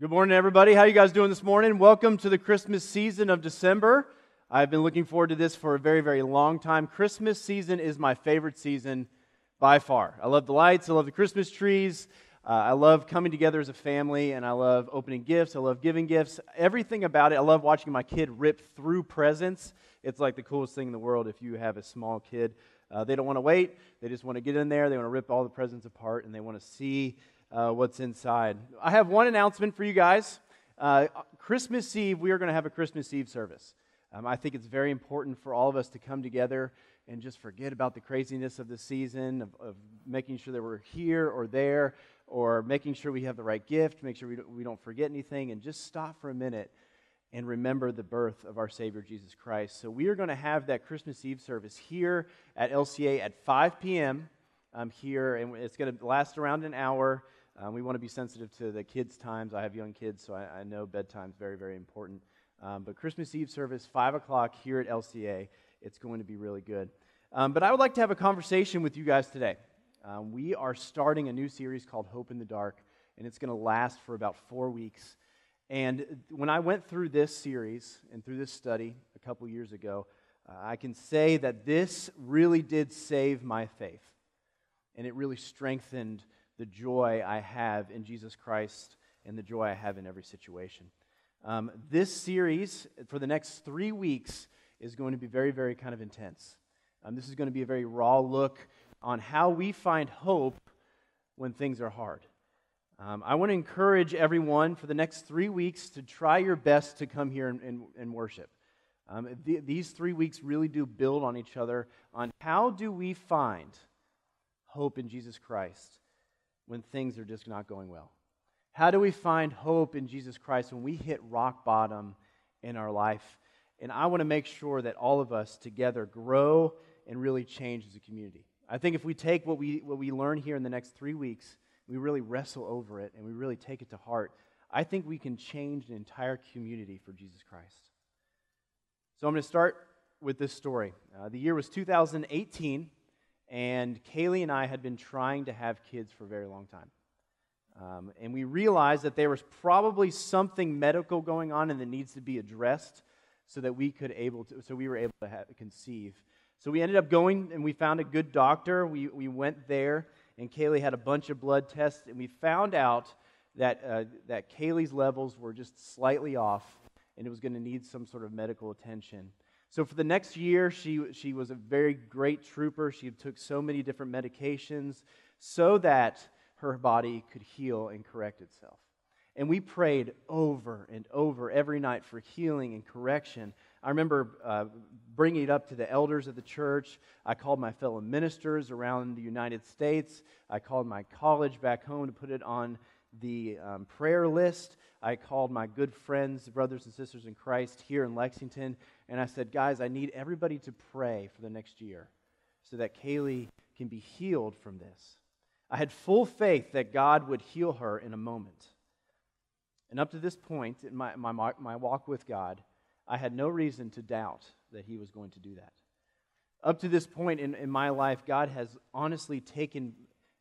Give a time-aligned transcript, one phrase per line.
[0.00, 0.72] Good morning, everybody.
[0.72, 1.76] How you guys doing this morning?
[1.76, 4.06] Welcome to the Christmas season of December.
[4.50, 6.86] I've been looking forward to this for a very, very long time.
[6.86, 9.08] Christmas season is my favorite season
[9.58, 10.14] by far.
[10.22, 10.88] I love the lights.
[10.88, 12.08] I love the Christmas trees.
[12.46, 15.54] Uh, I love coming together as a family, and I love opening gifts.
[15.54, 16.40] I love giving gifts.
[16.56, 17.36] Everything about it.
[17.36, 19.74] I love watching my kid rip through presents.
[20.02, 22.54] It's like the coolest thing in the world if you have a small kid.
[22.90, 23.76] Uh, they don't want to wait.
[24.00, 24.88] They just want to get in there.
[24.88, 27.18] They want to rip all the presents apart, and they want to see
[27.52, 28.56] uh, what's inside.
[28.82, 30.40] I have one announcement for you guys.
[30.78, 31.08] Uh,
[31.38, 33.74] Christmas Eve, we are going to have a Christmas Eve service.
[34.12, 36.72] Um, I think it's very important for all of us to come together
[37.08, 40.78] and just forget about the craziness of the season, of, of making sure that we're
[40.78, 41.94] here or there,
[42.26, 45.10] or making sure we have the right gift, make sure we don't, we don't forget
[45.10, 46.70] anything, and just stop for a minute
[47.32, 49.80] and remember the birth of our Savior Jesus Christ.
[49.80, 53.80] So we are going to have that Christmas Eve service here at LCA at 5
[53.80, 54.28] p.m.
[54.72, 57.24] Um, here, and it's going to last around an hour.
[57.62, 59.52] Um, we want to be sensitive to the kids' times.
[59.52, 62.22] I have young kids, so I, I know bedtime's very, very important.
[62.62, 65.48] Um, but Christmas Eve service, 5 o'clock here at LCA.
[65.82, 66.88] It's going to be really good.
[67.32, 69.56] Um, but I would like to have a conversation with you guys today.
[70.02, 72.78] Um, we are starting a new series called Hope in the Dark,
[73.18, 75.16] and it's going to last for about four weeks.
[75.68, 80.06] And when I went through this series and through this study a couple years ago,
[80.48, 84.02] uh, I can say that this really did save my faith.
[84.96, 86.22] And it really strengthened
[86.60, 90.84] the joy I have in Jesus Christ and the joy I have in every situation.
[91.42, 94.46] Um, this series for the next three weeks
[94.78, 96.56] is going to be very, very kind of intense.
[97.02, 98.58] Um, this is going to be a very raw look
[99.00, 100.60] on how we find hope
[101.36, 102.26] when things are hard.
[102.98, 106.98] Um, I want to encourage everyone for the next three weeks to try your best
[106.98, 108.50] to come here and, and, and worship.
[109.08, 113.14] Um, th- these three weeks really do build on each other on how do we
[113.14, 113.72] find
[114.66, 116.00] hope in Jesus Christ
[116.70, 118.12] when things are just not going well?
[118.70, 122.14] How do we find hope in Jesus Christ when we hit rock bottom
[122.62, 123.38] in our life?
[123.80, 126.74] And I want to make sure that all of us together grow
[127.08, 128.46] and really change as a community.
[128.68, 131.14] I think if we take what we, what we learn here in the next three
[131.14, 131.56] weeks,
[131.88, 134.30] we really wrestle over it and we really take it to heart,
[134.70, 137.90] I think we can change an entire community for Jesus Christ.
[139.20, 139.76] So I'm going to start
[140.20, 140.94] with this story.
[141.20, 142.90] Uh, the year was 2018.
[143.50, 146.90] And Kaylee and I had been trying to have kids for a very long time.
[147.80, 152.14] Um, and we realized that there was probably something medical going on and that needs
[152.14, 153.02] to be addressed
[153.46, 156.14] so that we could able to, so we were able to have, conceive.
[156.58, 158.86] So we ended up going and we found a good doctor.
[158.86, 160.06] We, we went there
[160.38, 163.12] and Kaylee had a bunch of blood tests and we found out
[163.56, 166.66] that, uh, that Kaylee's levels were just slightly off
[167.16, 169.30] and it was going to need some sort of medical attention.
[169.70, 172.90] So for the next year, she, she was a very great trooper.
[172.90, 175.04] She took so many different medications
[175.38, 176.20] so that
[176.56, 178.78] her body could heal and correct itself.
[179.36, 183.54] And we prayed over and over every night for healing and correction.
[183.80, 184.64] I remember uh,
[185.14, 186.98] bringing it up to the elders of the church.
[187.24, 190.22] I called my fellow ministers around the United States.
[190.50, 192.76] I called my college back home to put it on
[193.20, 194.76] the um, prayer list.
[195.02, 198.76] I called my good friends, brothers and sisters in Christ here in Lexington,
[199.10, 202.08] and I said, guys, I need everybody to pray for the next year
[202.70, 205.16] so that Kaylee can be healed from this.
[205.68, 208.64] I had full faith that God would heal her in a moment.
[209.90, 212.62] And up to this point in my, my, my walk with God,
[213.08, 215.72] I had no reason to doubt that He was going to do that.
[216.62, 219.94] Up to this point in, in my life, God has honestly taken,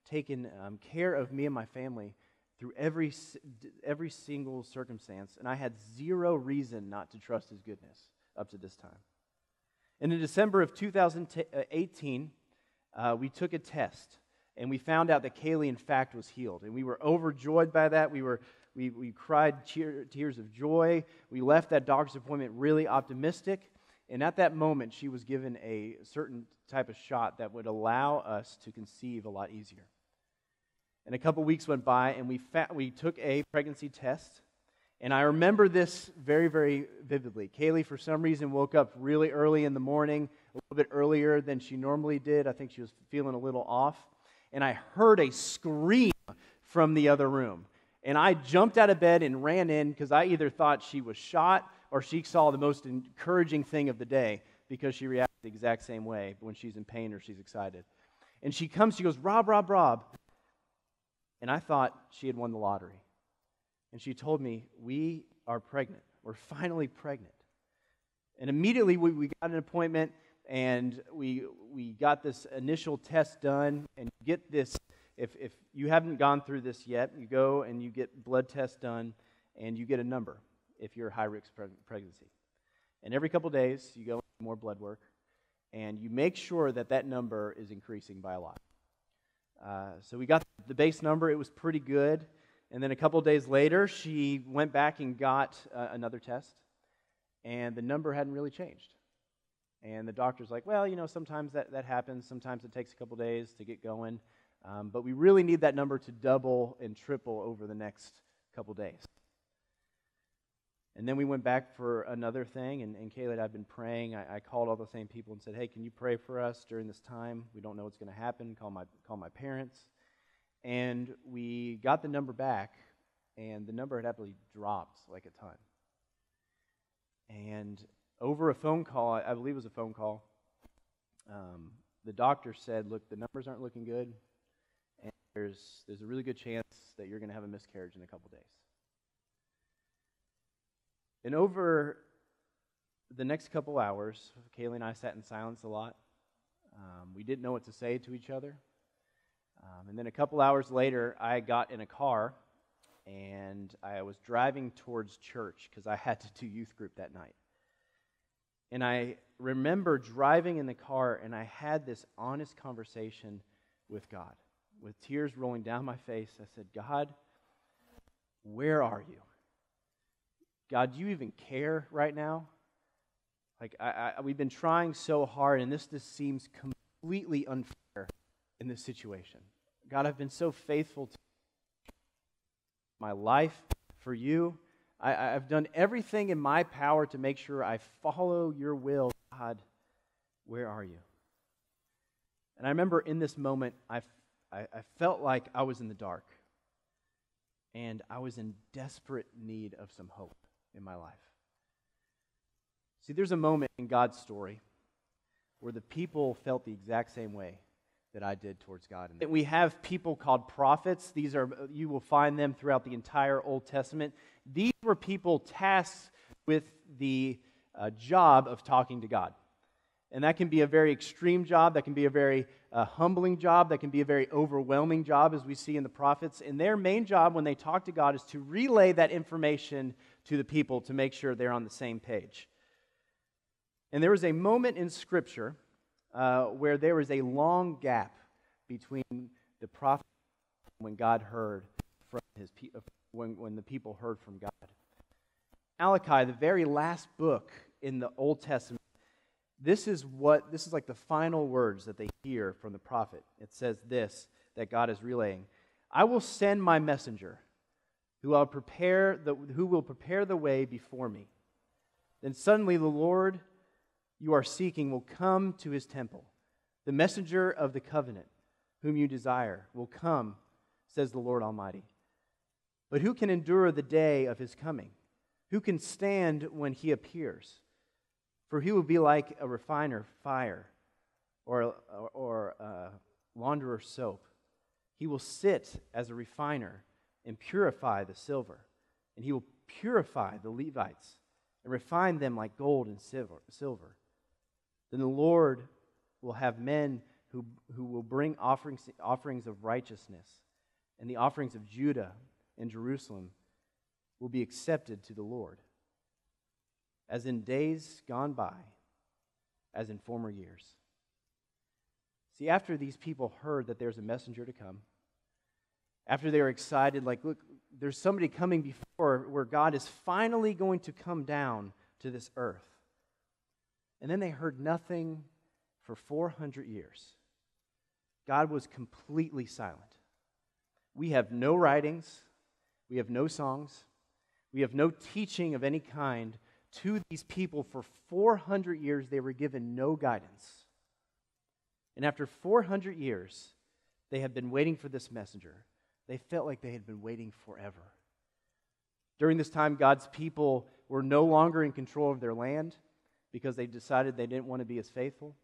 [0.07, 2.13] taken um, care of me and my family
[2.59, 3.13] through every,
[3.83, 7.97] every single circumstance, and I had zero reason not to trust His goodness
[8.39, 8.97] up to this time.
[10.01, 12.31] And in December of 2018,
[12.95, 14.17] uh, we took a test
[14.57, 16.63] and we found out that Kaylee, in fact, was healed.
[16.63, 18.11] And we were overjoyed by that.
[18.11, 18.41] We, were,
[18.75, 21.03] we, we cried tear, tears of joy.
[21.29, 23.71] We left that doctor's appointment really optimistic.
[24.09, 28.17] And at that moment, she was given a certain type of shot that would allow
[28.17, 29.85] us to conceive a lot easier.
[31.05, 34.41] And a couple weeks went by, and we, fa- we took a pregnancy test
[35.01, 37.49] and I remember this very, very vividly.
[37.57, 41.39] Kaylee, for some reason, woke up really early in the morning, a little bit earlier
[41.39, 42.47] than she normally did.
[42.47, 43.97] I think she was feeling a little off.
[44.51, 46.11] And I heard a scream
[46.65, 47.65] from the other room.
[48.03, 51.15] And I jumped out of bed and ran in because I either thought she was
[51.15, 55.49] shot or she saw the most encouraging thing of the day because she reacted the
[55.49, 57.85] exact same way when she's in pain or she's excited.
[58.43, 60.03] And she comes, she goes, Rob, Rob, Rob.
[61.41, 62.99] And I thought she had won the lottery
[63.91, 66.03] and she told me, We are pregnant.
[66.23, 67.33] We're finally pregnant.
[68.37, 70.11] And immediately we, we got an appointment
[70.47, 73.85] and we, we got this initial test done.
[73.97, 74.77] And get this
[75.17, 78.77] if, if you haven't gone through this yet, you go and you get blood tests
[78.77, 79.13] done.
[79.57, 80.37] and you get a number
[80.79, 81.51] if you're high risk
[81.85, 82.27] pregnancy.
[83.03, 85.01] And every couple days, you go more blood work,
[85.73, 88.59] and you make sure that that number is increasing by a lot.
[89.63, 92.25] Uh, so we got the base number, it was pretty good.
[92.71, 96.55] And then a couple days later, she went back and got uh, another test,
[97.43, 98.93] and the number hadn't really changed.
[99.81, 102.27] And the doctor's like, well, you know, sometimes that, that happens.
[102.27, 104.19] Sometimes it takes a couple days to get going.
[104.65, 108.13] Um, but we really need that number to double and triple over the next
[108.55, 109.05] couple days.
[110.97, 114.15] And then we went back for another thing, and, and Kayla I've been praying.
[114.15, 116.65] I, I, called all the same people and said, Hey, can you pray for us
[116.67, 117.45] during this time?
[117.53, 118.57] We don't know what's going to happen.
[118.59, 119.85] Call my, call my parents.
[120.63, 122.73] And we got the number back,
[123.37, 125.55] and the number had actually dropped like a ton.
[127.29, 127.81] And
[128.19, 130.25] over a phone call, I believe it was a phone call,
[131.31, 131.71] um,
[132.05, 134.13] the doctor said, Look, the numbers aren't looking good,
[135.03, 136.65] and there's, there's a really good chance
[136.97, 138.41] that you're going to have a miscarriage in a couple days.
[141.23, 141.97] And over
[143.15, 145.95] the next couple hours, Kaylee and I sat in silence a lot.
[146.75, 148.57] Um, we didn't know what to say to each other.
[149.63, 152.33] Um, and then a couple hours later, I got in a car
[153.05, 157.35] and I was driving towards church because I had to do youth group that night.
[158.71, 163.41] And I remember driving in the car and I had this honest conversation
[163.89, 164.33] with God.
[164.81, 167.09] With tears rolling down my face, I said, God,
[168.43, 169.17] where are you?
[170.71, 172.47] God, do you even care right now?
[173.59, 176.47] Like, I, I, we've been trying so hard, and this just seems
[177.01, 177.75] completely unfair
[178.59, 179.39] in this situation.
[179.89, 181.15] God, I've been so faithful to
[182.99, 183.57] my life
[183.99, 184.57] for you.
[185.01, 189.11] I, have done everything in my power to make sure I follow your will.
[189.37, 189.57] God,
[190.45, 190.97] where are you?
[192.57, 194.01] And I remember in this moment, I,
[194.51, 196.25] I, I felt like I was in the dark,
[197.73, 200.35] and I was in desperate need of some hope
[200.75, 201.13] in my life.
[203.07, 204.59] See, there's a moment in God's story
[205.61, 207.59] where the people felt the exact same way
[208.13, 209.11] that I did towards God.
[209.21, 211.11] And we have people called prophets.
[211.11, 214.13] These are you will find them throughout the entire Old Testament.
[214.51, 216.11] These were people tasked
[216.45, 216.63] with
[216.97, 217.39] the
[217.77, 219.33] uh, job of talking to God.
[220.11, 223.37] And that can be a very extreme job, that can be a very uh, humbling
[223.37, 226.41] job, that can be a very overwhelming job, as we see in the prophets.
[226.41, 229.93] And their main job when they talk to God is to relay that information
[230.25, 232.47] to the people to make sure they're on the same page.
[233.91, 235.55] And there was a moment in Scripture
[236.13, 238.15] uh, where there was a long gap
[238.67, 239.29] between
[239.61, 240.05] the prophet
[240.79, 241.63] when God heard
[242.09, 244.51] from his people, when, when the people heard from God.
[245.79, 247.51] Malachi, the very last book
[247.81, 248.81] in the Old Testament,
[249.61, 253.23] this is what this is like the final words that they hear from the prophet.
[253.41, 255.45] It says this that God is relaying.
[255.91, 257.39] I will send my messenger
[258.21, 261.27] who will prepare the, who will prepare the way before me.
[262.21, 263.39] Then suddenly the Lord
[264.19, 266.25] you are seeking will come to his temple.
[266.85, 268.27] The messenger of the covenant,
[268.81, 270.35] whom you desire, will come,
[270.87, 271.83] says the Lord Almighty.
[272.89, 274.91] But who can endure the day of his coming?
[275.51, 277.61] Who can stand when he appears?
[278.49, 280.67] For he will be like a refiner fire
[281.45, 282.91] or, or, or uh, a
[283.39, 284.25] launderer soap.
[284.97, 286.83] He will sit as a refiner
[287.25, 288.59] and purify the silver.
[289.15, 291.17] And he will purify the Levites
[291.63, 293.95] and refine them like gold and silver.
[294.91, 295.67] Then the Lord
[296.21, 300.27] will have men who, who will bring offerings, offerings of righteousness,
[300.99, 302.11] and the offerings of Judah
[302.57, 303.29] and Jerusalem
[304.19, 305.59] will be accepted to the Lord,
[307.07, 308.55] as in days gone by,
[309.73, 310.63] as in former years.
[312.37, 314.79] See, after these people heard that there's a messenger to come,
[316.07, 317.37] after they were excited, like, look,
[317.79, 322.63] there's somebody coming before where God is finally going to come down to this earth.
[324.01, 325.23] And then they heard nothing
[325.83, 327.13] for 400 years.
[328.27, 329.81] God was completely silent.
[330.95, 332.23] We have no writings,
[332.89, 333.85] we have no songs,
[334.53, 336.37] we have no teaching of any kind
[336.81, 339.07] to these people for 400 years.
[339.07, 340.47] They were given no guidance.
[341.95, 343.53] And after 400 years,
[344.11, 345.65] they had been waiting for this messenger.
[346.07, 347.93] They felt like they had been waiting forever.
[349.19, 352.75] During this time, God's people were no longer in control of their land
[353.31, 355.35] because they decided they didn't want to be as faithful.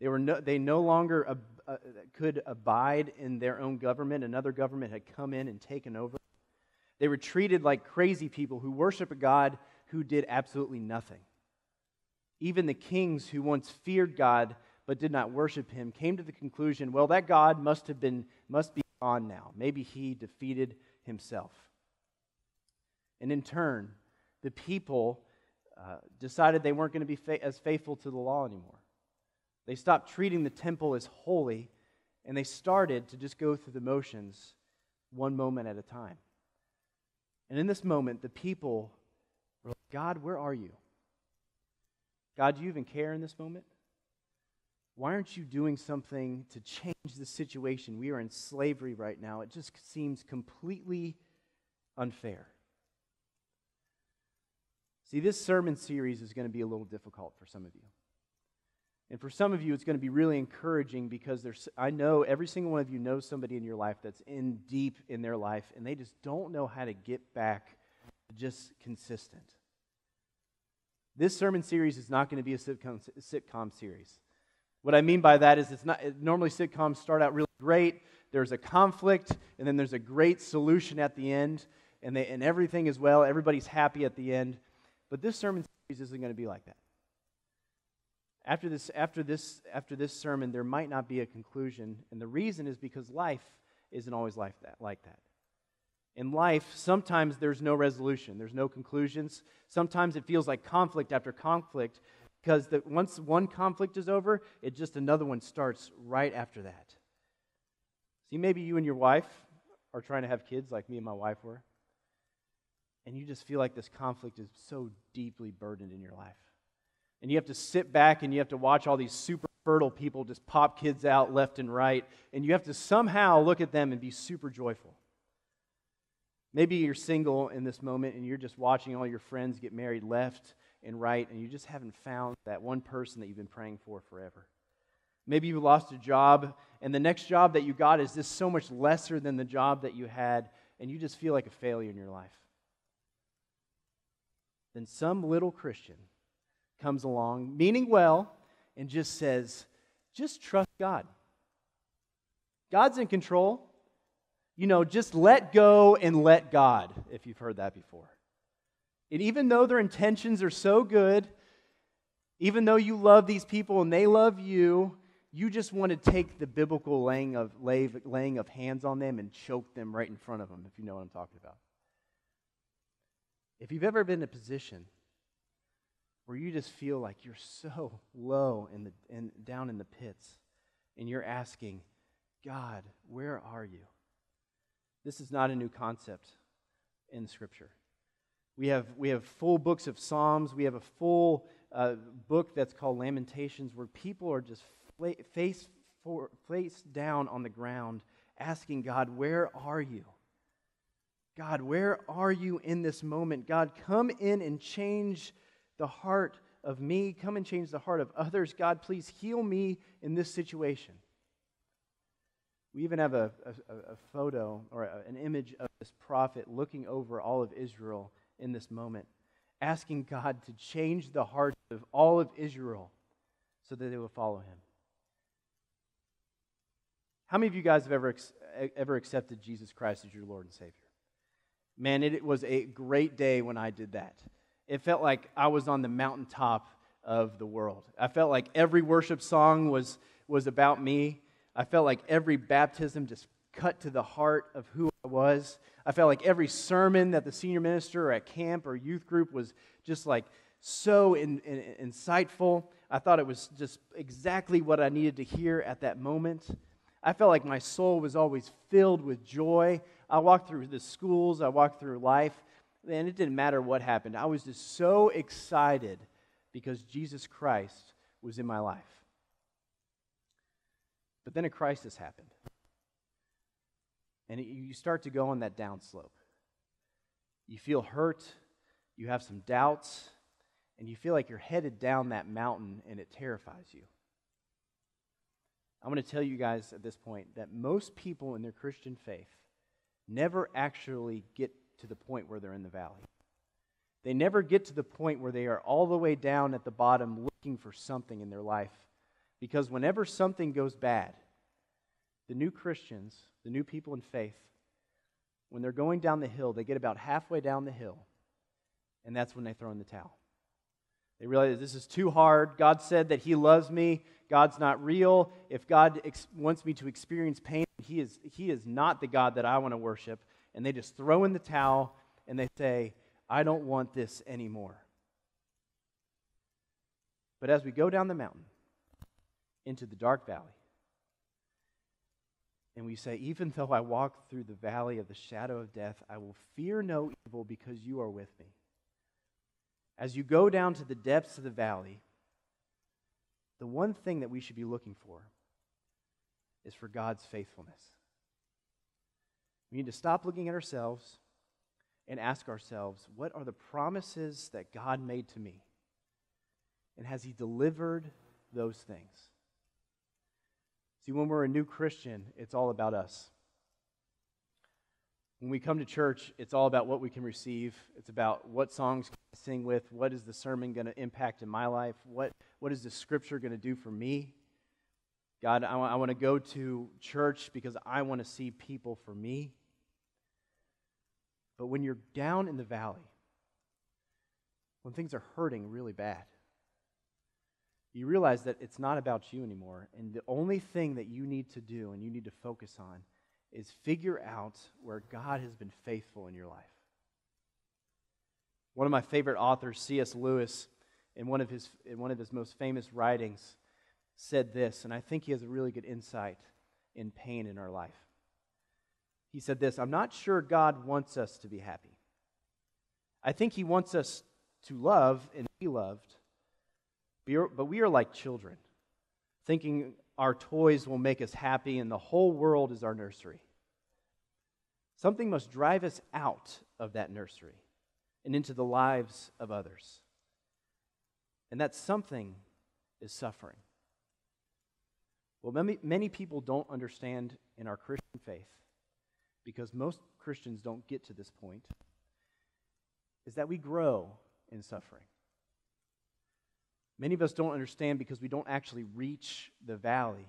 [0.00, 1.76] They, were no, they no longer ab, uh,
[2.12, 4.24] could abide in their own government.
[4.24, 6.18] Another government had come in and taken over.
[6.98, 11.20] They were treated like crazy people who worship a God who did absolutely nothing.
[12.40, 14.56] Even the kings who once feared God
[14.86, 18.24] but did not worship him came to the conclusion, well, that God must have been
[18.48, 19.50] must be gone now.
[19.56, 21.52] Maybe he defeated himself.
[23.20, 23.90] And in turn,
[24.42, 25.20] the people
[25.78, 28.80] uh, decided they weren't going to be fa- as faithful to the law anymore.
[29.66, 31.70] They stopped treating the temple as holy,
[32.24, 34.54] and they started to just go through the motions
[35.12, 36.16] one moment at a time.
[37.50, 38.92] And in this moment, the people
[39.64, 40.70] were like, God, where are you?
[42.36, 43.64] God, do you even care in this moment?
[44.94, 47.98] Why aren't you doing something to change the situation?
[47.98, 49.42] We are in slavery right now.
[49.42, 51.16] It just seems completely
[51.98, 52.48] unfair.
[55.10, 57.82] See, this sermon series is going to be a little difficult for some of you.
[59.08, 62.22] And for some of you, it's going to be really encouraging because there's, I know
[62.22, 65.36] every single one of you knows somebody in your life that's in deep in their
[65.36, 67.76] life, and they just don't know how to get back
[68.36, 69.44] just consistent.
[71.16, 74.18] This sermon series is not going to be a sitcom, sitcom series.
[74.82, 78.50] What I mean by that is it's not normally sitcoms start out really great, there's
[78.50, 81.64] a conflict, and then there's a great solution at the end,
[82.02, 84.58] and, they, and everything is well, everybody's happy at the end.
[85.10, 86.76] But this sermon series isn't going to be like that.
[88.44, 91.98] After this, after, this, after this sermon, there might not be a conclusion.
[92.12, 93.42] And the reason is because life
[93.90, 94.76] isn't always like that.
[94.80, 95.18] Like that.
[96.16, 99.42] In life, sometimes there's no resolution, there's no conclusions.
[99.68, 102.00] Sometimes it feels like conflict after conflict
[102.42, 106.94] because the, once one conflict is over, it just another one starts right after that.
[108.30, 109.26] See, maybe you and your wife
[109.92, 111.62] are trying to have kids like me and my wife were,
[113.06, 116.34] and you just feel like this conflict is so deeply burdened in your life
[117.22, 119.90] and you have to sit back and you have to watch all these super fertile
[119.90, 123.72] people just pop kids out left and right, and you have to somehow look at
[123.72, 124.94] them and be super joyful.
[126.54, 130.04] Maybe you're single in this moment and you're just watching all your friends get married
[130.04, 133.80] left and right, and you just haven't found that one person that you've been praying
[133.84, 134.46] for forever.
[135.26, 138.48] Maybe you lost a job, and the next job that you got is just so
[138.48, 141.90] much lesser than the job that you had, and you just feel like a failure
[141.90, 142.30] in your life.
[144.76, 145.94] Then some little Christian
[146.82, 148.30] comes along, meaning well,
[148.76, 149.64] and just says,
[150.14, 151.06] just trust God.
[152.70, 153.62] God's in control.
[154.54, 158.10] You know, just let go and let God, if you've heard that before.
[159.10, 161.26] And even though their intentions are so good,
[162.38, 164.94] even though you love these people and they love you,
[165.32, 169.32] you just want to take the biblical laying of, laying of hands on them and
[169.32, 171.56] choke them right in front of them, if you know what I'm talking about.
[173.58, 174.84] If you've ever been in a position
[176.26, 180.38] where you just feel like you're so low in the, in, down in the pits
[180.98, 181.80] and you're asking,
[182.44, 183.80] God, where are you?
[185.04, 186.30] This is not a new concept
[187.12, 187.70] in Scripture.
[188.58, 190.54] We have, we have full books of Psalms.
[190.54, 191.94] We have a full uh,
[192.28, 194.62] book that's called Lamentations where people are just
[195.32, 195.68] face,
[196.02, 198.00] for, face down on the ground
[198.38, 200.04] asking God, Where are you?
[201.36, 203.46] God, where are you in this moment?
[203.46, 205.34] God, come in and change
[205.78, 207.12] the heart of me.
[207.12, 208.54] Come and change the heart of others.
[208.56, 210.94] God, please heal me in this situation.
[212.74, 216.86] We even have a, a, a photo or a, an image of this prophet looking
[216.86, 219.06] over all of Israel in this moment,
[219.60, 222.90] asking God to change the hearts of all of Israel
[223.68, 224.58] so that they will follow him.
[227.26, 228.14] How many of you guys have ever,
[228.76, 230.85] ever accepted Jesus Christ as your Lord and Savior?
[231.78, 234.14] Man, it was a great day when I did that
[234.66, 236.68] it felt like I was on the mountaintop
[237.04, 237.84] of the world.
[237.98, 241.20] I felt like every worship song was, was about me.
[241.54, 245.58] I felt like every baptism just cut to the heart of who I was.
[245.86, 249.32] I felt like every sermon that the senior minister or at camp or youth group
[249.32, 249.54] was
[249.84, 250.24] just like
[250.60, 252.64] so in, in, insightful.
[252.90, 256.44] I thought it was just exactly what I needed to hear at that moment.
[257.02, 259.80] I felt like my soul was always filled with joy.
[260.08, 262.34] I walked through the schools, I walked through life,
[262.88, 264.16] and it didn't matter what happened.
[264.16, 265.98] I was just so excited
[266.52, 268.78] because Jesus Christ was in my life.
[271.24, 272.30] But then a crisis happened.
[274.28, 276.10] And you start to go on that downslope.
[277.48, 278.24] You feel hurt,
[278.96, 280.08] you have some doubts,
[280.78, 283.82] and you feel like you're headed down that mountain and it terrifies you.
[285.82, 288.96] I'm going to tell you guys at this point that most people in their Christian
[288.96, 289.28] faith
[290.08, 293.02] never actually get to the point where they're in the valley.
[294.04, 296.70] They never get to the point where they are all the way down at the
[296.70, 298.70] bottom looking for something in their life.
[299.40, 301.12] Because whenever something goes bad,
[302.28, 304.36] the new Christians, the new people in faith,
[305.48, 307.98] when they're going down the hill, they get about halfway down the hill,
[309.04, 310.16] and that's when they throw in the towel.
[311.20, 312.52] They realize this is too hard.
[312.58, 314.04] God said that He loves me.
[314.28, 315.32] God's not real.
[315.48, 319.36] If God ex- wants me to experience pain, he is, he is not the God
[319.36, 320.18] that I want to worship
[320.56, 321.94] and they just throw in the towel
[322.26, 322.94] and they say,
[323.28, 324.76] I don't want this anymore.
[327.40, 328.46] But as we go down the mountain
[329.66, 330.44] into the dark valley,
[332.74, 336.02] and we say, Even though I walk through the valley of the shadow of death,
[336.08, 338.46] I will fear no evil because you are with me.
[339.98, 342.00] As you go down to the depths of the valley,
[343.58, 345.22] the one thing that we should be looking for
[346.64, 347.80] is for God's faithfulness.
[349.70, 351.18] We need to stop looking at ourselves
[352.08, 355.62] and ask ourselves, what are the promises that God made to me?
[356.98, 358.10] And has He delivered
[358.52, 359.30] those things?
[361.04, 363.30] See, when we're a new Christian, it's all about us.
[365.40, 367.74] When we come to church, it's all about what we can receive.
[367.96, 371.66] It's about what songs sing with, what is the sermon going to impact in my
[371.66, 374.32] life, what, what is the scripture going to do for me.
[375.42, 379.14] God, I, I want to go to church because I want to see people for
[379.14, 379.52] me.
[381.58, 383.08] But when you're down in the valley,
[384.82, 386.24] when things are hurting really bad,
[387.92, 389.88] you realize that it's not about you anymore.
[389.98, 392.98] And the only thing that you need to do and you need to focus on
[393.52, 396.75] is figure out where God has been faithful in your life.
[398.76, 400.14] One of my favorite authors, C.S.
[400.14, 400.68] Lewis,
[401.16, 403.56] in one of his, in one of his most famous writings,
[404.14, 406.38] said this, and I think he has a really good insight
[406.94, 407.90] in pain in our life.
[409.32, 411.98] He said this I'm not sure God wants us to be happy.
[413.24, 414.22] I think he wants us
[414.68, 416.14] to love and be loved
[417.26, 418.56] but we are like children,
[419.46, 423.40] thinking our toys will make us happy and the whole world is our nursery.
[424.96, 427.56] Something must drive us out of that nursery
[428.26, 430.00] and into the lives of others.
[431.50, 432.34] And that something
[433.00, 433.56] is suffering.
[435.42, 438.48] Well, many, many people don't understand in our Christian faith,
[439.44, 441.64] because most Christians don't get to this point,
[443.26, 444.10] is that we grow
[444.50, 445.04] in suffering.
[446.98, 450.28] Many of us don't understand because we don't actually reach the valley,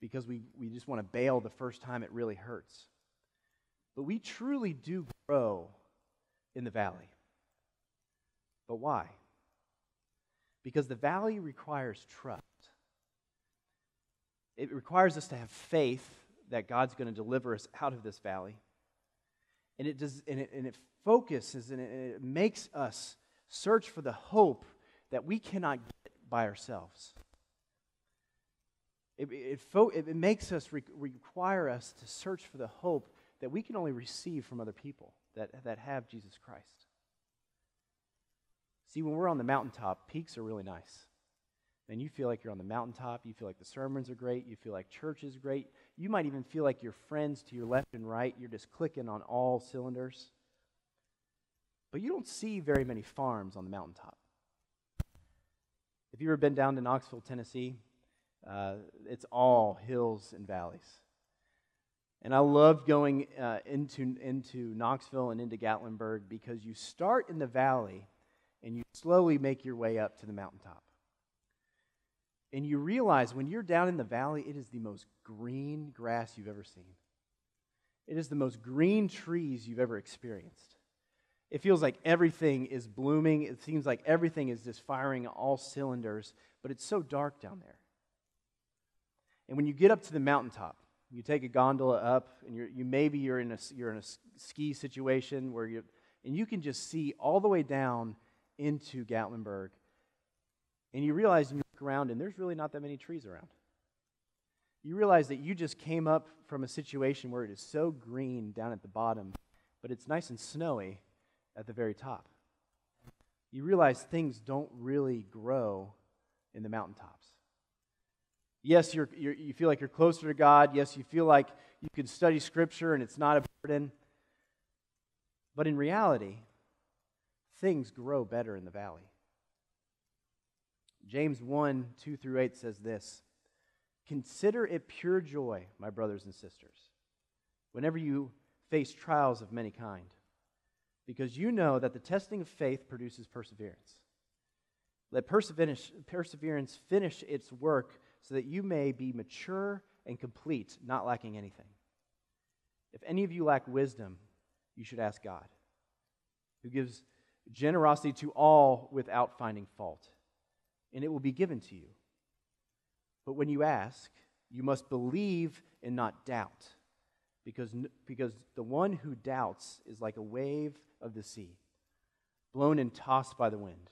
[0.00, 2.86] because we, we just want to bail the first time it really hurts.
[3.94, 5.68] But we truly do grow
[6.54, 7.10] in the valley.
[8.68, 9.06] But why?
[10.64, 12.42] Because the valley requires trust.
[14.56, 16.08] It requires us to have faith
[16.50, 18.56] that God's going to deliver us out of this valley.
[19.78, 23.16] And it, does, and it, and it focuses and it, it makes us
[23.48, 24.64] search for the hope
[25.10, 27.14] that we cannot get by ourselves.
[29.18, 33.10] It, it, fo- it makes us re- require us to search for the hope
[33.40, 36.86] that we can only receive from other people that, that have Jesus Christ.
[38.92, 41.06] See, when we're on the mountaintop, peaks are really nice.
[41.88, 43.22] And you feel like you're on the mountaintop.
[43.24, 44.46] You feel like the sermons are great.
[44.46, 45.68] You feel like church is great.
[45.96, 49.08] You might even feel like your friends to your left and right, you're just clicking
[49.08, 50.30] on all cylinders.
[51.90, 54.16] But you don't see very many farms on the mountaintop.
[56.12, 57.76] If you've ever been down to Knoxville, Tennessee,
[58.48, 58.74] uh,
[59.08, 61.00] it's all hills and valleys.
[62.22, 67.40] And I love going uh, into, into Knoxville and into Gatlinburg because you start in
[67.40, 68.06] the valley
[68.62, 70.82] and you slowly make your way up to the mountaintop.
[72.52, 76.34] And you realize when you're down in the valley, it is the most green grass
[76.36, 76.84] you've ever seen.
[78.06, 80.76] It is the most green trees you've ever experienced.
[81.50, 83.42] It feels like everything is blooming.
[83.42, 87.78] It seems like everything is just firing all cylinders, but it's so dark down there.
[89.48, 90.76] And when you get up to the mountaintop,
[91.12, 94.02] you take a gondola up, and you're, you maybe you're in a you're in a
[94.36, 95.84] ski situation where you
[96.24, 98.16] and you can just see all the way down
[98.58, 99.68] into Gatlinburg,
[100.94, 103.48] and you realize you look around, and there's really not that many trees around.
[104.82, 108.52] You realize that you just came up from a situation where it is so green
[108.52, 109.32] down at the bottom,
[109.80, 111.00] but it's nice and snowy
[111.56, 112.28] at the very top.
[113.52, 115.92] You realize things don't really grow
[116.54, 117.21] in the mountaintops.
[118.62, 120.74] Yes, you're, you're, you feel like you're closer to God.
[120.74, 121.48] Yes, you feel like
[121.80, 123.90] you can study Scripture and it's not a burden.
[125.56, 126.36] But in reality,
[127.60, 129.02] things grow better in the valley.
[131.06, 133.22] James 1 2 through 8 says this
[134.06, 136.76] Consider it pure joy, my brothers and sisters,
[137.72, 138.30] whenever you
[138.70, 140.06] face trials of many kind
[141.06, 143.96] because you know that the testing of faith produces perseverance.
[145.10, 151.36] Let perseverance finish its work so that you may be mature and complete, not lacking
[151.36, 151.66] anything.
[152.92, 154.18] If any of you lack wisdom,
[154.76, 155.44] you should ask God,
[156.62, 157.02] who gives
[157.52, 160.08] generosity to all without finding fault,
[160.94, 161.88] and it will be given to you.
[163.26, 164.10] But when you ask,
[164.50, 166.66] you must believe and not doubt
[167.44, 167.74] because,
[168.06, 171.56] because the one who doubts is like a wave of the sea,
[172.52, 173.90] blown and tossed by the wind.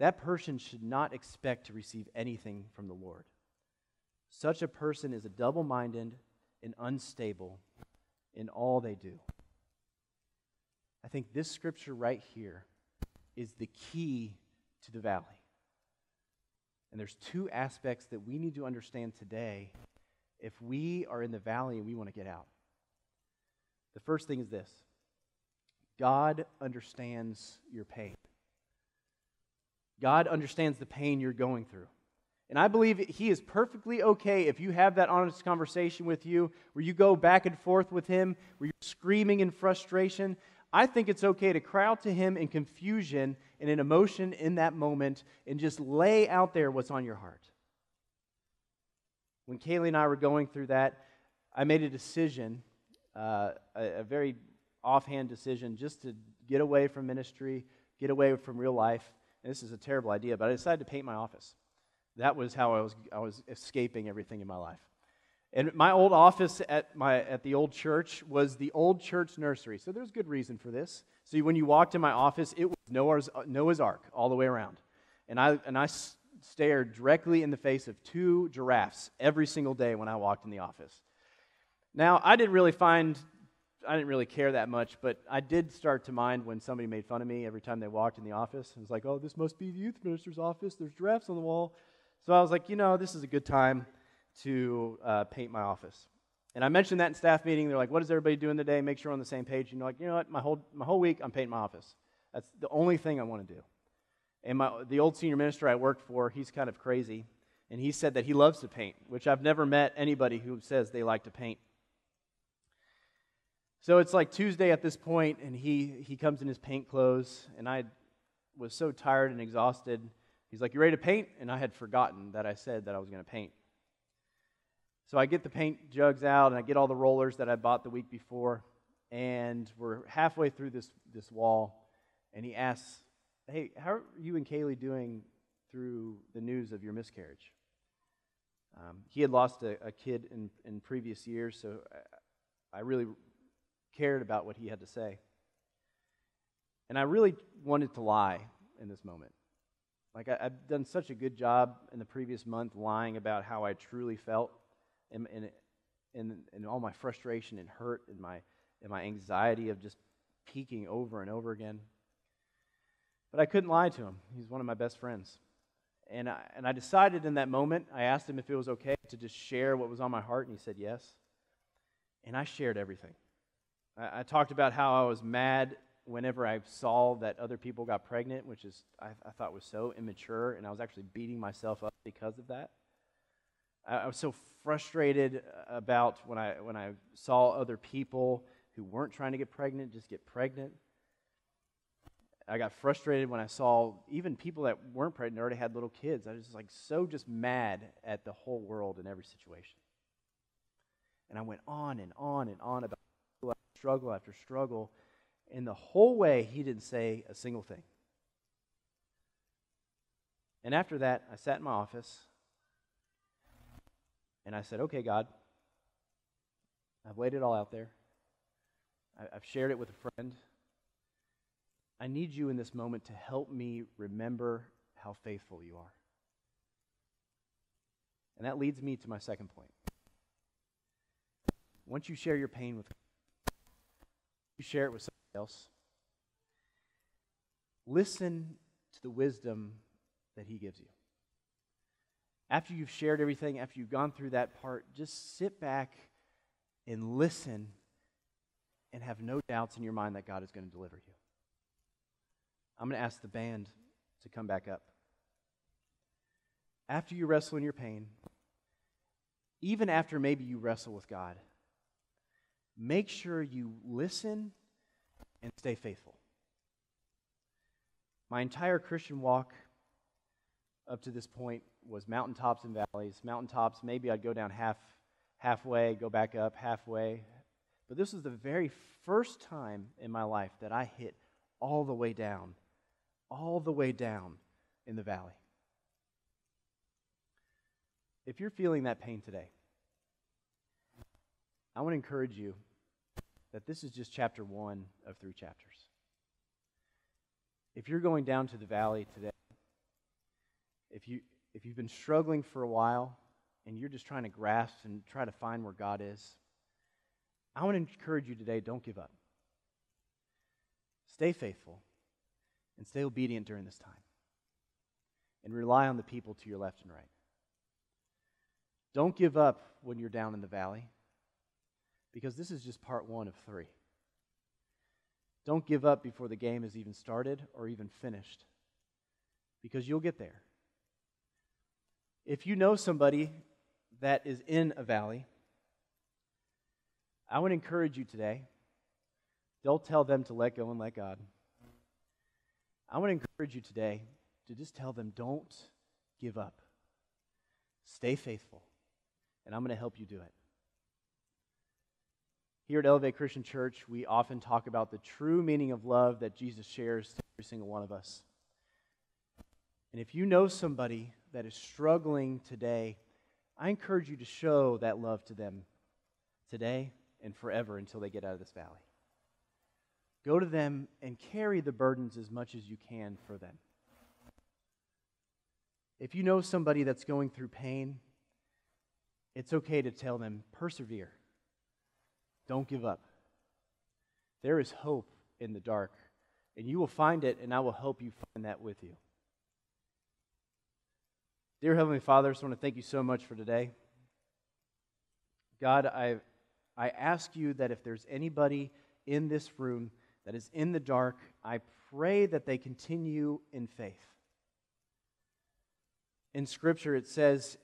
[0.00, 3.24] That person should not expect to receive anything from the Lord.
[4.30, 6.14] Such a person is a double minded
[6.62, 7.58] and unstable
[8.34, 9.20] in all they do.
[11.04, 12.64] I think this scripture right here
[13.36, 14.32] is the key
[14.84, 15.24] to the valley.
[16.90, 19.70] And there's two aspects that we need to understand today
[20.38, 22.46] if we are in the valley and we want to get out.
[23.92, 24.70] The first thing is this
[25.98, 28.14] God understands your pain.
[30.00, 31.86] God understands the pain you're going through.
[32.48, 36.50] And I believe He is perfectly okay if you have that honest conversation with you,
[36.72, 40.36] where you go back and forth with Him, where you're screaming in frustration.
[40.72, 44.56] I think it's okay to cry out to Him in confusion and in emotion in
[44.56, 47.42] that moment and just lay out there what's on your heart.
[49.46, 50.98] When Kaylee and I were going through that,
[51.54, 52.62] I made a decision,
[53.16, 54.36] uh, a, a very
[54.82, 56.14] offhand decision, just to
[56.48, 57.64] get away from ministry,
[58.00, 59.08] get away from real life.
[59.42, 61.54] And this is a terrible idea, but I decided to paint my office.
[62.16, 64.80] That was how I was, I was escaping everything in my life.
[65.52, 69.78] And my old office at, my, at the old church was the old church nursery.
[69.78, 71.02] So there's good reason for this.
[71.24, 74.46] So when you walked in my office, it was Noah's, Noah's Ark all the way
[74.46, 74.76] around.
[75.28, 75.86] And I, and I
[76.40, 80.50] stared directly in the face of two giraffes every single day when I walked in
[80.50, 80.94] the office.
[81.94, 83.18] Now, I didn't really find,
[83.86, 87.06] I didn't really care that much, but I did start to mind when somebody made
[87.06, 88.72] fun of me every time they walked in the office.
[88.76, 90.74] It was like, oh, this must be the youth minister's office.
[90.74, 91.74] There's giraffes on the wall.
[92.26, 93.86] So I was like, you know, this is a good time
[94.42, 96.08] to uh, paint my office.
[96.54, 97.68] And I mentioned that in staff meeting.
[97.68, 98.80] They're like, what is everybody doing today?
[98.80, 99.70] Make sure we're on the same page.
[99.70, 100.30] And You know, like, you know what?
[100.30, 101.94] My whole, my whole week, I'm painting my office.
[102.34, 103.60] That's the only thing I want to do.
[104.44, 107.26] And my, the old senior minister I worked for, he's kind of crazy.
[107.70, 110.90] And he said that he loves to paint, which I've never met anybody who says
[110.90, 111.58] they like to paint.
[113.80, 117.46] So it's like Tuesday at this point, and he, he comes in his paint clothes,
[117.58, 117.84] and I
[118.56, 120.10] was so tired and exhausted
[120.50, 121.28] He's like, You ready to paint?
[121.40, 123.52] And I had forgotten that I said that I was going to paint.
[125.06, 127.56] So I get the paint jugs out and I get all the rollers that I
[127.56, 128.64] bought the week before.
[129.10, 131.88] And we're halfway through this, this wall.
[132.32, 133.02] And he asks,
[133.50, 135.22] Hey, how are you and Kaylee doing
[135.72, 137.52] through the news of your miscarriage?
[138.76, 141.78] Um, he had lost a, a kid in, in previous years, so
[142.72, 143.06] I, I really
[143.96, 145.18] cared about what he had to say.
[146.88, 148.40] And I really wanted to lie
[148.80, 149.32] in this moment.
[150.14, 153.64] Like, I, have done such a good job in the previous month lying about how
[153.64, 154.50] I truly felt
[155.12, 155.50] and, and,
[156.14, 158.40] and, and all my frustration and hurt and my,
[158.82, 159.98] and my anxiety of just
[160.52, 161.80] peaking over and over again.
[163.30, 164.16] But I couldn't lie to him.
[164.36, 165.38] He's one of my best friends.
[166.10, 168.96] And I, and I decided in that moment, I asked him if it was okay
[169.10, 171.04] to just share what was on my heart, and he said yes.
[172.24, 173.14] And I shared everything.
[174.00, 178.04] I, I talked about how I was mad whenever I saw that other people got
[178.04, 181.84] pregnant, which is I, I, thought was so immature, and I was actually beating myself
[181.84, 182.70] up because of that.
[183.86, 184.34] I, I was so
[184.64, 188.44] frustrated about when I when I saw other people
[188.76, 190.72] who weren't trying to get pregnant just get pregnant.
[192.48, 196.26] I got frustrated when I saw even people that weren't pregnant already had little kids.
[196.26, 199.76] I was just like so just mad at the whole world in every situation.
[201.28, 202.99] And I went on and on and on about
[203.80, 204.90] struggle after struggle
[205.52, 207.82] and the whole way, he didn't say a single thing.
[210.62, 212.26] And after that, I sat in my office
[214.46, 215.26] and I said, Okay, God,
[217.08, 217.88] I've laid it all out there.
[219.18, 220.32] I've shared it with a friend.
[222.00, 225.92] I need you in this moment to help me remember how faithful you are.
[228.38, 229.68] And that leads me to my second point.
[231.86, 232.86] Once you share your pain with
[234.60, 235.68] you share it with somebody else.
[237.86, 238.56] Listen
[238.92, 239.72] to the wisdom
[240.36, 240.84] that He gives you.
[242.50, 245.94] After you've shared everything, after you've gone through that part, just sit back
[246.86, 247.68] and listen
[248.92, 251.12] and have no doubts in your mind that God is going to deliver you.
[252.78, 253.66] I'm going to ask the band
[254.24, 254.82] to come back up.
[256.86, 258.08] After you wrestle in your pain,
[259.62, 261.36] even after maybe you wrestle with God,
[262.80, 264.52] make sure you listen
[265.42, 266.14] and stay faithful.
[268.30, 269.52] My entire Christian walk
[270.88, 273.20] up to this point was mountaintops and valleys.
[273.22, 274.76] Mountaintops, maybe I'd go down half,
[275.38, 277.22] halfway, go back up halfway.
[277.88, 278.70] But this was the very
[279.04, 281.14] first time in my life that I hit
[281.60, 282.54] all the way down,
[283.30, 284.34] all the way down
[284.86, 285.32] in the valley.
[288.26, 289.48] If you're feeling that pain today,
[291.74, 292.54] I want to encourage you
[293.52, 295.74] that this is just chapter one of three chapters.
[297.74, 299.30] If you're going down to the valley today,
[300.90, 301.20] if, you,
[301.54, 303.16] if you've been struggling for a while
[303.66, 306.36] and you're just trying to grasp and try to find where God is,
[307.54, 309.10] I want to encourage you today don't give up.
[311.14, 311.80] Stay faithful
[312.78, 313.92] and stay obedient during this time.
[315.44, 317.08] And rely on the people to your left and right.
[318.92, 320.84] Don't give up when you're down in the valley
[322.12, 323.66] because this is just part one of three.
[325.46, 328.44] Don't give up before the game is even started or even finished
[329.62, 330.42] because you'll get there.
[332.26, 333.30] If you know somebody
[334.00, 335.26] that is in a valley,
[337.28, 338.42] I would encourage you today.
[339.64, 341.18] Don't tell them to let go and let God.
[342.88, 344.02] I to encourage you today
[344.48, 345.54] to just tell them don't
[346.20, 346.60] give up.
[347.84, 348.62] Stay faithful,
[349.46, 350.32] and I'm going to help you do it.
[352.70, 356.36] Here at Elevate Christian Church, we often talk about the true meaning of love that
[356.36, 358.22] Jesus shares to every single one of us.
[359.92, 362.96] And if you know somebody that is struggling today,
[363.58, 365.62] I encourage you to show that love to them
[366.48, 366.92] today
[367.24, 368.68] and forever until they get out of this valley.
[370.24, 373.58] Go to them and carry the burdens as much as you can for them.
[375.98, 377.98] If you know somebody that's going through pain,
[379.34, 381.10] it's okay to tell them, persevere.
[382.50, 382.98] Don't give up.
[384.42, 385.08] There is hope
[385.38, 385.92] in the dark,
[386.56, 388.96] and you will find it, and I will help you find that with you.
[391.62, 393.70] Dear Heavenly Father, I just want to thank you so much for today.
[395.60, 396.16] God, I,
[396.76, 398.72] I ask you that if there's anybody
[399.06, 399.92] in this room
[400.26, 401.60] that is in the dark, I
[401.92, 404.08] pray that they continue in faith.
[406.34, 407.58] In Scripture, it says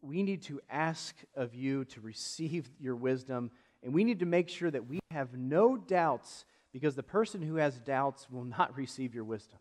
[0.00, 3.50] we need to ask of you to receive your wisdom
[3.82, 7.56] and we need to make sure that we have no doubts because the person who
[7.56, 9.58] has doubts will not receive your wisdom.